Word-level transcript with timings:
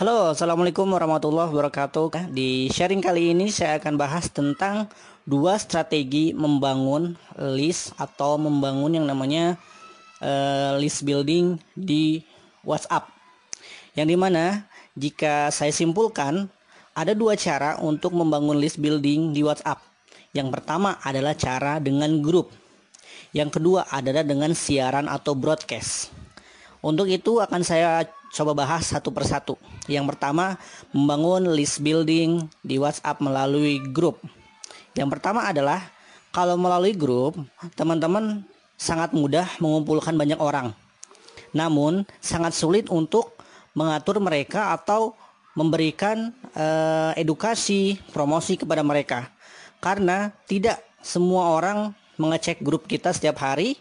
Halo, 0.00 0.32
Assalamualaikum 0.32 0.88
warahmatullahi 0.96 1.52
wabarakatuh. 1.52 2.32
Di 2.32 2.72
sharing 2.72 3.04
kali 3.04 3.36
ini 3.36 3.52
saya 3.52 3.76
akan 3.76 4.00
bahas 4.00 4.32
tentang 4.32 4.88
dua 5.28 5.60
strategi 5.60 6.32
membangun 6.32 7.20
list 7.36 7.92
atau 8.00 8.40
membangun 8.40 8.96
yang 8.96 9.04
namanya 9.04 9.60
uh, 10.24 10.80
list 10.80 11.04
building 11.04 11.60
di 11.76 12.24
WhatsApp. 12.64 13.12
Yang 13.92 14.06
di 14.08 14.16
mana 14.16 14.64
jika 14.96 15.52
saya 15.52 15.68
simpulkan 15.68 16.48
ada 16.96 17.12
dua 17.12 17.36
cara 17.36 17.76
untuk 17.84 18.16
membangun 18.16 18.56
list 18.56 18.80
building 18.80 19.36
di 19.36 19.44
WhatsApp. 19.44 19.84
Yang 20.32 20.48
pertama 20.48 20.96
adalah 21.04 21.36
cara 21.36 21.76
dengan 21.76 22.24
grup. 22.24 22.48
Yang 23.36 23.60
kedua 23.60 23.84
adalah 23.92 24.24
dengan 24.24 24.56
siaran 24.56 25.12
atau 25.12 25.36
broadcast. 25.36 26.08
Untuk 26.80 27.04
itu 27.12 27.36
akan 27.44 27.60
saya 27.60 28.08
coba 28.30 28.54
bahas 28.54 28.86
satu 28.86 29.10
persatu. 29.10 29.58
Yang 29.90 30.14
pertama, 30.14 30.56
membangun 30.94 31.50
list 31.52 31.82
building 31.82 32.46
di 32.62 32.78
WhatsApp 32.78 33.18
melalui 33.18 33.82
grup. 33.90 34.22
Yang 34.94 35.18
pertama 35.18 35.46
adalah 35.46 35.82
kalau 36.30 36.54
melalui 36.54 36.94
grup, 36.94 37.38
teman-teman 37.74 38.46
sangat 38.78 39.10
mudah 39.10 39.46
mengumpulkan 39.58 40.14
banyak 40.14 40.38
orang. 40.38 40.70
Namun, 41.50 42.06
sangat 42.22 42.54
sulit 42.54 42.86
untuk 42.86 43.34
mengatur 43.74 44.22
mereka 44.22 44.74
atau 44.74 45.18
memberikan 45.58 46.30
eh, 46.54 47.12
edukasi, 47.18 47.98
promosi 48.14 48.54
kepada 48.54 48.86
mereka. 48.86 49.26
Karena 49.82 50.30
tidak 50.46 50.78
semua 51.02 51.56
orang 51.56 51.90
mengecek 52.20 52.60
grup 52.60 52.84
kita 52.86 53.10
setiap 53.10 53.40
hari 53.40 53.80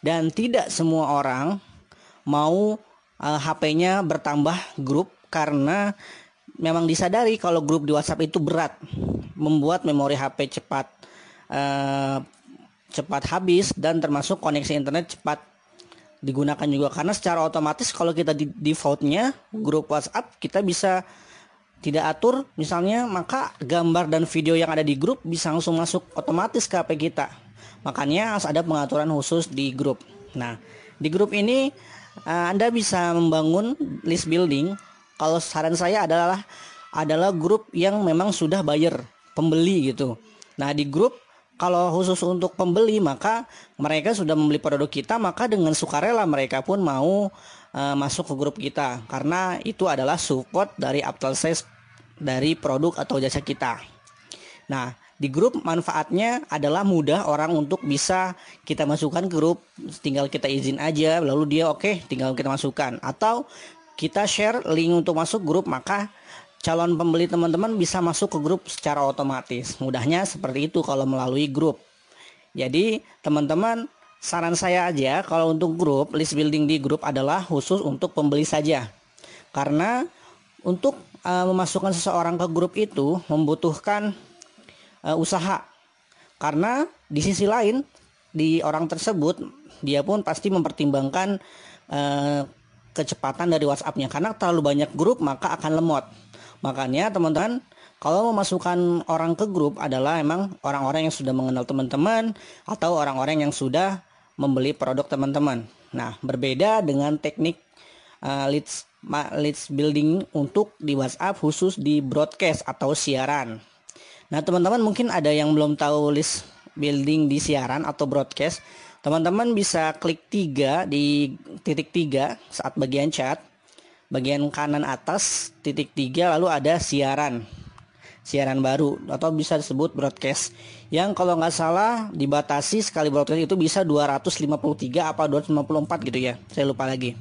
dan 0.00 0.30
tidak 0.30 0.70
semua 0.70 1.18
orang 1.18 1.58
mau 2.22 2.78
uh, 3.22 3.38
eh, 3.38 3.40
HP-nya 3.40 4.02
bertambah 4.02 4.82
grup 4.82 5.14
karena 5.30 5.94
memang 6.58 6.84
disadari 6.84 7.38
kalau 7.40 7.64
grup 7.64 7.88
di 7.88 7.94
WhatsApp 7.94 8.26
itu 8.28 8.42
berat, 8.42 8.76
membuat 9.38 9.86
memori 9.86 10.18
HP 10.18 10.60
cepat 10.60 10.90
uh, 11.48 12.20
cepat 12.92 13.22
habis 13.32 13.72
dan 13.72 14.02
termasuk 14.02 14.36
koneksi 14.36 14.76
internet 14.76 15.16
cepat 15.16 15.40
digunakan 16.20 16.68
juga. 16.68 16.92
Karena 16.92 17.16
secara 17.16 17.40
otomatis 17.40 17.88
kalau 17.90 18.12
kita 18.12 18.36
di 18.36 18.46
defaultnya 18.52 19.32
grup 19.50 19.88
WhatsApp 19.88 20.36
kita 20.36 20.60
bisa 20.60 21.02
tidak 21.82 22.14
atur 22.14 22.46
misalnya 22.54 23.10
maka 23.10 23.50
gambar 23.58 24.06
dan 24.06 24.22
video 24.22 24.54
yang 24.54 24.70
ada 24.70 24.86
di 24.86 24.94
grup 24.94 25.18
bisa 25.26 25.50
langsung 25.50 25.74
masuk 25.80 26.06
otomatis 26.14 26.70
ke 26.70 26.78
HP 26.78 27.10
kita. 27.10 27.26
Makanya 27.82 28.38
harus 28.38 28.46
ada 28.46 28.62
pengaturan 28.62 29.10
khusus 29.10 29.50
di 29.50 29.74
grup. 29.74 29.98
Nah 30.38 30.60
di 31.02 31.10
grup 31.10 31.34
ini 31.34 31.74
uh, 32.26 32.46
Anda 32.50 32.68
bisa 32.72 33.14
membangun 33.14 33.74
list 34.06 34.26
building. 34.26 34.74
Kalau 35.18 35.38
saran 35.38 35.78
saya 35.78 36.04
adalah 36.06 36.42
adalah 36.92 37.32
grup 37.32 37.72
yang 37.72 38.04
memang 38.04 38.34
sudah 38.34 38.60
buyer, 38.60 39.00
pembeli 39.32 39.94
gitu. 39.94 40.18
Nah, 40.60 40.76
di 40.76 40.84
grup 40.84 41.16
kalau 41.56 41.94
khusus 41.94 42.18
untuk 42.26 42.58
pembeli 42.58 42.98
maka 42.98 43.46
mereka 43.78 44.10
sudah 44.12 44.34
membeli 44.34 44.58
produk 44.58 44.90
kita 44.90 45.14
maka 45.14 45.46
dengan 45.46 45.70
sukarela 45.76 46.26
mereka 46.26 46.58
pun 46.58 46.82
mau 46.82 47.30
uh, 47.72 47.94
masuk 47.94 48.32
ke 48.32 48.34
grup 48.34 48.56
kita 48.58 49.04
karena 49.06 49.62
itu 49.62 49.86
adalah 49.86 50.18
support 50.18 50.74
dari 50.74 51.04
after 51.04 51.32
sales 51.38 51.62
dari 52.18 52.58
produk 52.58 52.98
atau 52.98 53.22
jasa 53.22 53.38
kita. 53.40 53.78
Nah, 54.70 54.94
di 55.20 55.28
grup 55.30 55.60
manfaatnya 55.62 56.42
adalah 56.50 56.82
mudah 56.82 57.30
orang 57.30 57.54
untuk 57.54 57.84
bisa 57.84 58.34
kita 58.66 58.82
masukkan 58.88 59.28
ke 59.28 59.34
grup 59.34 59.62
tinggal 60.02 60.26
kita 60.26 60.50
izin 60.50 60.82
aja 60.82 61.22
lalu 61.22 61.58
dia 61.58 61.70
oke 61.70 61.80
okay, 61.80 61.94
tinggal 62.10 62.34
kita 62.34 62.50
masukkan. 62.50 62.98
Atau 63.04 63.46
kita 63.94 64.26
share 64.26 64.64
link 64.72 64.92
untuk 65.04 65.14
masuk 65.14 65.44
grup 65.46 65.70
maka 65.70 66.10
calon 66.62 66.94
pembeli 66.94 67.26
teman-teman 67.26 67.74
bisa 67.74 67.98
masuk 67.98 68.34
ke 68.34 68.38
grup 68.38 68.60
secara 68.66 69.02
otomatis. 69.02 69.78
Mudahnya 69.82 70.22
seperti 70.22 70.70
itu 70.70 70.82
kalau 70.82 71.06
melalui 71.06 71.50
grup. 71.50 71.82
Jadi 72.54 73.02
teman-teman 73.20 73.90
saran 74.22 74.54
saya 74.54 74.86
aja 74.86 75.26
kalau 75.26 75.50
untuk 75.50 75.74
grup 75.74 76.14
list 76.14 76.38
building 76.38 76.70
di 76.70 76.78
grup 76.78 77.02
adalah 77.02 77.42
khusus 77.42 77.82
untuk 77.82 78.14
pembeli 78.14 78.46
saja. 78.46 78.86
Karena 79.50 80.06
untuk 80.62 80.94
uh, 81.26 81.44
memasukkan 81.50 81.90
seseorang 81.90 82.38
ke 82.38 82.46
grup 82.50 82.72
itu 82.78 83.18
membutuhkan 83.26 84.14
uh, 85.06 85.16
usaha. 85.18 85.66
Karena 86.38 86.86
di 87.06 87.22
sisi 87.22 87.46
lain 87.46 87.86
di 88.32 88.64
orang 88.64 88.88
tersebut 88.88 89.44
dia 89.84 90.00
pun 90.02 90.24
pasti 90.24 90.48
mempertimbangkan 90.48 91.38
uh, 91.92 92.40
kecepatan 92.92 93.52
dari 93.52 93.64
WhatsAppnya 93.64 94.08
karena 94.08 94.36
terlalu 94.36 94.74
banyak 94.74 94.90
grup 94.96 95.20
maka 95.20 95.54
akan 95.54 95.78
lemot. 95.78 96.04
Makanya 96.62 97.10
teman-teman 97.10 97.60
kalau 98.02 98.34
memasukkan 98.34 99.06
orang 99.06 99.38
ke 99.38 99.46
grup 99.46 99.78
adalah 99.78 100.18
emang 100.18 100.50
orang-orang 100.66 101.06
yang 101.06 101.14
sudah 101.14 101.30
mengenal 101.30 101.62
teman-teman 101.62 102.34
atau 102.66 102.98
orang-orang 102.98 103.46
yang 103.46 103.54
sudah 103.54 104.02
membeli 104.34 104.74
produk 104.74 105.06
teman-teman. 105.06 105.62
Nah, 105.94 106.18
berbeda 106.18 106.82
dengan 106.82 107.14
teknik 107.20 107.62
uh, 108.24 108.50
leads 108.50 108.90
leads 109.38 109.70
building 109.70 110.26
untuk 110.34 110.74
di 110.78 110.94
WhatsApp 110.98 111.38
khusus 111.38 111.78
di 111.78 112.02
broadcast 112.02 112.66
atau 112.66 112.94
siaran. 112.94 113.62
Nah, 114.32 114.40
teman-teman 114.40 114.80
mungkin 114.80 115.12
ada 115.12 115.28
yang 115.28 115.52
belum 115.52 115.76
tahu 115.76 116.16
list 116.16 116.48
building 116.72 117.28
di 117.28 117.36
siaran 117.36 117.84
atau 117.84 118.08
broadcast. 118.08 118.64
Teman-teman 119.04 119.52
bisa 119.52 119.92
klik 120.00 120.24
tiga 120.32 120.88
di 120.88 121.36
titik 121.60 121.92
tiga 121.92 122.40
saat 122.48 122.72
bagian 122.80 123.12
chat. 123.12 123.44
Bagian 124.08 124.40
kanan 124.48 124.88
atas 124.88 125.52
titik 125.60 125.92
tiga 125.92 126.32
lalu 126.32 126.48
ada 126.48 126.80
siaran. 126.80 127.44
Siaran 128.24 128.64
baru 128.64 128.96
atau 129.12 129.28
bisa 129.36 129.60
disebut 129.60 129.92
broadcast. 129.92 130.56
Yang 130.88 131.12
kalau 131.12 131.36
nggak 131.36 131.52
salah 131.52 132.08
dibatasi 132.16 132.80
sekali 132.80 133.12
broadcast 133.12 133.44
itu 133.44 133.52
bisa 133.52 133.84
253 133.84 135.12
apa 135.12 135.28
254 135.28 136.08
gitu 136.08 136.18
ya. 136.24 136.40
Saya 136.48 136.64
lupa 136.72 136.88
lagi. 136.88 137.12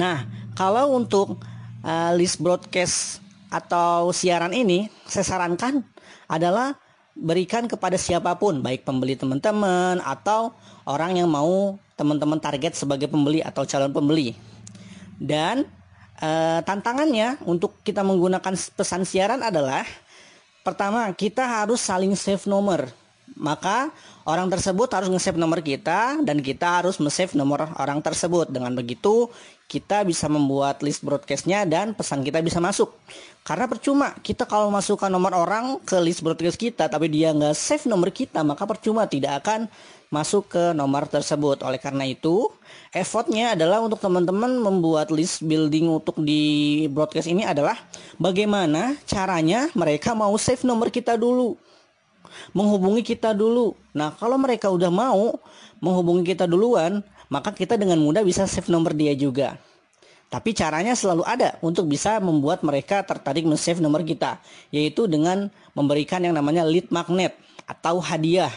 Nah, 0.00 0.24
kalau 0.56 0.96
untuk 0.96 1.36
uh, 1.84 2.12
list 2.16 2.40
broadcast 2.40 3.21
atau 3.52 4.08
siaran 4.16 4.56
ini 4.56 4.88
saya 5.04 5.28
sarankan 5.28 5.84
adalah 6.24 6.72
berikan 7.12 7.68
kepada 7.68 8.00
siapa 8.00 8.32
pun 8.40 8.64
baik 8.64 8.88
pembeli 8.88 9.20
teman-teman 9.20 10.00
atau 10.00 10.56
orang 10.88 11.20
yang 11.20 11.28
mau 11.28 11.76
teman-teman 11.92 12.40
target 12.40 12.72
sebagai 12.72 13.06
pembeli 13.12 13.44
atau 13.44 13.68
calon 13.68 13.92
pembeli. 13.92 14.32
Dan 15.20 15.68
e, 16.16 16.30
tantangannya 16.64 17.36
untuk 17.44 17.84
kita 17.84 18.00
menggunakan 18.00 18.56
pesan 18.56 19.04
siaran 19.04 19.44
adalah 19.44 19.84
pertama 20.64 21.06
kita 21.12 21.44
harus 21.44 21.84
saling 21.84 22.16
save 22.16 22.48
nomor. 22.48 22.88
Maka 23.36 23.90
orang 24.28 24.52
tersebut 24.52 24.88
harus 24.92 25.08
nge-save 25.08 25.40
nomor 25.40 25.64
kita 25.64 26.20
dan 26.20 26.38
kita 26.40 26.82
harus 26.82 27.00
nge-save 27.00 27.32
nomor 27.36 27.72
orang 27.80 28.04
tersebut. 28.04 28.52
Dengan 28.52 28.76
begitu 28.76 29.32
kita 29.72 30.04
bisa 30.04 30.28
membuat 30.28 30.84
list 30.84 31.00
broadcastnya 31.00 31.64
dan 31.64 31.96
pesan 31.96 32.20
kita 32.20 32.44
bisa 32.44 32.60
masuk. 32.60 32.92
Karena 33.40 33.64
percuma 33.64 34.12
kita 34.20 34.44
kalau 34.44 34.68
masukkan 34.68 35.08
nomor 35.08 35.32
orang 35.32 35.80
ke 35.82 35.96
list 35.98 36.20
broadcast 36.20 36.60
kita 36.60 36.86
tapi 36.92 37.08
dia 37.08 37.32
nggak 37.32 37.56
save 37.56 37.88
nomor 37.88 38.12
kita 38.12 38.44
maka 38.44 38.68
percuma 38.68 39.08
tidak 39.08 39.40
akan 39.42 39.66
masuk 40.12 40.52
ke 40.52 40.64
nomor 40.76 41.08
tersebut. 41.08 41.64
Oleh 41.64 41.80
karena 41.80 42.04
itu 42.04 42.52
effortnya 42.92 43.56
adalah 43.56 43.80
untuk 43.80 43.96
teman-teman 43.96 44.60
membuat 44.60 45.08
list 45.08 45.40
building 45.40 45.88
untuk 45.88 46.20
di 46.20 46.84
broadcast 46.92 47.32
ini 47.32 47.48
adalah 47.48 47.80
bagaimana 48.20 49.00
caranya 49.08 49.72
mereka 49.72 50.12
mau 50.12 50.36
save 50.36 50.68
nomor 50.68 50.92
kita 50.92 51.16
dulu 51.16 51.56
menghubungi 52.56 53.02
kita 53.04 53.36
dulu. 53.36 53.76
Nah, 53.92 54.14
kalau 54.16 54.36
mereka 54.40 54.68
udah 54.72 54.88
mau 54.88 55.38
menghubungi 55.82 56.34
kita 56.34 56.46
duluan, 56.46 57.02
maka 57.32 57.50
kita 57.52 57.80
dengan 57.80 57.98
mudah 58.00 58.22
bisa 58.22 58.44
save 58.44 58.68
nomor 58.68 58.92
dia 58.92 59.12
juga. 59.16 59.56
Tapi 60.32 60.56
caranya 60.56 60.96
selalu 60.96 61.28
ada 61.28 61.60
untuk 61.60 61.92
bisa 61.92 62.16
membuat 62.16 62.64
mereka 62.64 63.04
tertarik 63.04 63.44
men-save 63.44 63.84
nomor 63.84 64.00
kita, 64.00 64.40
yaitu 64.72 65.04
dengan 65.04 65.52
memberikan 65.76 66.24
yang 66.24 66.32
namanya 66.32 66.64
lead 66.64 66.88
magnet 66.88 67.36
atau 67.68 68.00
hadiah. 68.00 68.52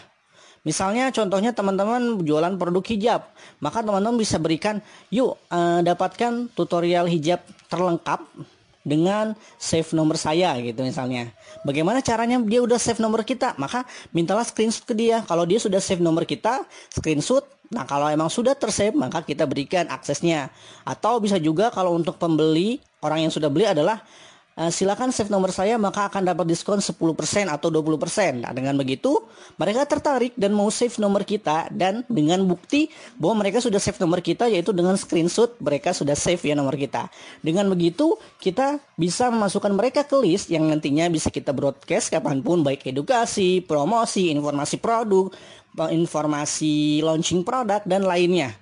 Misalnya 0.64 1.12
contohnya 1.12 1.52
teman-teman 1.52 2.24
jualan 2.24 2.56
produk 2.56 2.82
hijab, 2.82 3.22
maka 3.60 3.84
teman-teman 3.84 4.18
bisa 4.18 4.40
berikan, 4.40 4.80
yuk 5.12 5.36
eh, 5.52 5.84
dapatkan 5.84 6.50
tutorial 6.56 7.06
hijab 7.12 7.44
terlengkap 7.68 8.24
dengan 8.86 9.34
save 9.58 9.90
nomor 9.98 10.16
saya 10.16 10.54
gitu 10.62 10.86
misalnya. 10.86 11.34
Bagaimana 11.66 12.06
caranya 12.06 12.38
dia 12.40 12.62
udah 12.62 12.78
save 12.78 13.02
nomor 13.02 13.26
kita? 13.26 13.58
Maka 13.58 13.84
mintalah 14.14 14.46
screenshot 14.46 14.86
ke 14.86 14.94
dia. 14.94 15.26
Kalau 15.26 15.44
dia 15.44 15.58
sudah 15.58 15.82
save 15.82 16.00
nomor 16.00 16.24
kita, 16.24 16.62
screenshot. 16.94 17.44
Nah, 17.74 17.82
kalau 17.90 18.06
emang 18.06 18.30
sudah 18.30 18.54
tersave, 18.54 18.94
maka 18.94 19.26
kita 19.26 19.50
berikan 19.50 19.90
aksesnya. 19.90 20.54
Atau 20.86 21.18
bisa 21.18 21.42
juga 21.42 21.74
kalau 21.74 21.98
untuk 21.98 22.22
pembeli, 22.22 22.78
orang 23.02 23.26
yang 23.26 23.34
sudah 23.34 23.50
beli 23.50 23.66
adalah 23.66 24.06
uh, 24.56 24.72
silakan 24.72 25.12
save 25.12 25.32
nomor 25.32 25.52
saya 25.52 25.76
maka 25.76 26.08
akan 26.08 26.32
dapat 26.32 26.46
diskon 26.48 26.80
10% 26.80 26.96
atau 27.48 27.68
20%. 27.70 28.44
Nah, 28.44 28.52
dengan 28.56 28.76
begitu 28.80 29.20
mereka 29.60 29.84
tertarik 29.88 30.34
dan 30.40 30.56
mau 30.56 30.68
save 30.72 30.96
nomor 31.00 31.28
kita 31.28 31.70
dan 31.72 32.02
dengan 32.08 32.44
bukti 32.48 32.90
bahwa 33.20 33.46
mereka 33.46 33.60
sudah 33.60 33.80
save 33.80 34.00
nomor 34.02 34.24
kita 34.24 34.48
yaitu 34.48 34.72
dengan 34.72 34.96
screenshot 34.96 35.56
mereka 35.60 35.92
sudah 35.92 36.16
save 36.16 36.42
ya 36.42 36.56
nomor 36.56 36.76
kita. 36.80 37.12
Dengan 37.44 37.68
begitu 37.70 38.16
kita 38.40 38.80
bisa 38.96 39.30
memasukkan 39.30 39.72
mereka 39.76 40.08
ke 40.08 40.16
list 40.20 40.50
yang 40.50 40.66
nantinya 40.68 41.12
bisa 41.12 41.30
kita 41.30 41.52
broadcast 41.52 42.12
kapan 42.12 42.40
pun 42.40 42.64
baik 42.64 42.88
edukasi, 42.88 43.60
promosi, 43.64 44.32
informasi 44.32 44.80
produk, 44.80 45.30
informasi 45.76 47.04
launching 47.04 47.44
produk 47.44 47.84
dan 47.84 48.08
lainnya. 48.08 48.56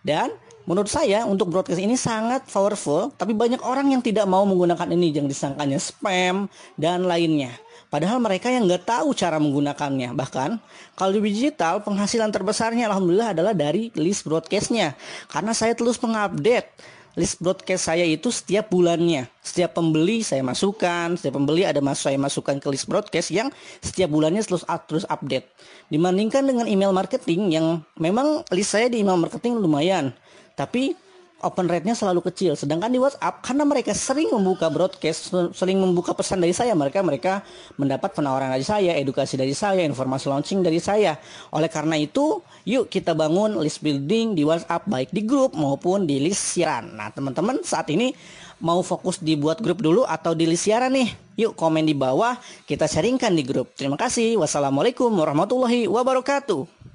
Dan 0.00 0.32
menurut 0.70 0.86
saya 0.86 1.26
untuk 1.26 1.50
broadcast 1.50 1.82
ini 1.82 1.98
sangat 1.98 2.46
powerful, 2.46 3.10
tapi 3.18 3.34
banyak 3.34 3.58
orang 3.66 3.90
yang 3.90 3.98
tidak 3.98 4.30
mau 4.30 4.46
menggunakan 4.46 4.86
ini 4.94 5.10
yang 5.10 5.26
disangkanya 5.26 5.82
spam 5.82 6.46
dan 6.78 7.10
lainnya. 7.10 7.50
Padahal 7.90 8.22
mereka 8.22 8.46
yang 8.54 8.70
nggak 8.70 8.86
tahu 8.86 9.10
cara 9.18 9.42
menggunakannya. 9.42 10.14
Bahkan 10.14 10.62
kalau 10.94 11.10
di 11.18 11.34
digital 11.34 11.82
penghasilan 11.82 12.30
terbesarnya 12.30 12.86
alhamdulillah 12.86 13.34
adalah 13.34 13.50
dari 13.50 13.90
list 13.98 14.22
broadcastnya. 14.22 14.94
Karena 15.26 15.50
saya 15.50 15.74
terus 15.74 15.98
mengupdate 15.98 16.70
list 17.18 17.42
broadcast 17.42 17.90
saya 17.90 18.06
itu 18.06 18.30
setiap 18.30 18.70
bulannya. 18.70 19.26
Setiap 19.42 19.74
pembeli 19.74 20.22
saya 20.22 20.46
masukkan, 20.46 21.18
setiap 21.18 21.34
pembeli 21.34 21.66
ada 21.66 21.82
masuk 21.82 22.14
saya 22.14 22.18
masukkan 22.22 22.62
ke 22.62 22.70
list 22.70 22.86
broadcast 22.86 23.34
yang 23.34 23.50
setiap 23.82 24.06
bulannya 24.06 24.46
terus 24.46 24.62
terus 24.86 25.02
update. 25.10 25.50
Dibandingkan 25.90 26.46
dengan 26.46 26.70
email 26.70 26.94
marketing 26.94 27.50
yang 27.50 27.82
memang 27.98 28.46
list 28.54 28.78
saya 28.78 28.86
di 28.86 29.02
email 29.02 29.18
marketing 29.18 29.58
lumayan, 29.58 30.14
tapi 30.60 30.92
open 31.40 31.66
rate-nya 31.66 31.96
selalu 31.96 32.20
kecil. 32.30 32.52
Sedangkan 32.52 32.92
di 32.92 33.00
WhatsApp 33.00 33.40
karena 33.40 33.64
mereka 33.64 33.92
sering 33.96 34.28
membuka 34.28 34.68
broadcast, 34.68 35.32
sering 35.56 35.80
membuka 35.80 36.12
pesan 36.12 36.44
dari 36.44 36.52
saya, 36.52 36.76
mereka 36.76 37.00
mereka 37.00 37.40
mendapat 37.80 38.12
penawaran 38.12 38.52
dari 38.52 38.64
saya, 38.64 38.92
edukasi 38.96 39.40
dari 39.40 39.56
saya, 39.56 39.80
informasi 39.88 40.28
launching 40.28 40.60
dari 40.60 40.78
saya. 40.78 41.16
Oleh 41.56 41.72
karena 41.72 41.96
itu, 41.96 42.44
yuk 42.68 42.92
kita 42.92 43.16
bangun 43.16 43.56
list 43.64 43.80
building 43.80 44.36
di 44.36 44.44
WhatsApp 44.44 44.84
baik 44.84 45.10
di 45.10 45.24
grup 45.24 45.56
maupun 45.56 46.04
di 46.04 46.20
list 46.20 46.56
siaran. 46.56 46.92
Nah, 46.92 47.08
teman-teman 47.08 47.64
saat 47.64 47.88
ini 47.88 48.12
mau 48.60 48.84
fokus 48.84 49.16
dibuat 49.24 49.64
grup 49.64 49.80
dulu 49.80 50.04
atau 50.04 50.36
di 50.36 50.44
list 50.44 50.68
siaran 50.68 50.92
nih? 50.92 51.08
Yuk 51.40 51.56
komen 51.56 51.88
di 51.88 51.96
bawah, 51.96 52.36
kita 52.68 52.84
sharingkan 52.84 53.32
di 53.32 53.40
grup. 53.40 53.72
Terima 53.72 53.96
kasih. 53.96 54.36
Wassalamualaikum 54.36 55.08
warahmatullahi 55.08 55.88
wabarakatuh. 55.88 56.89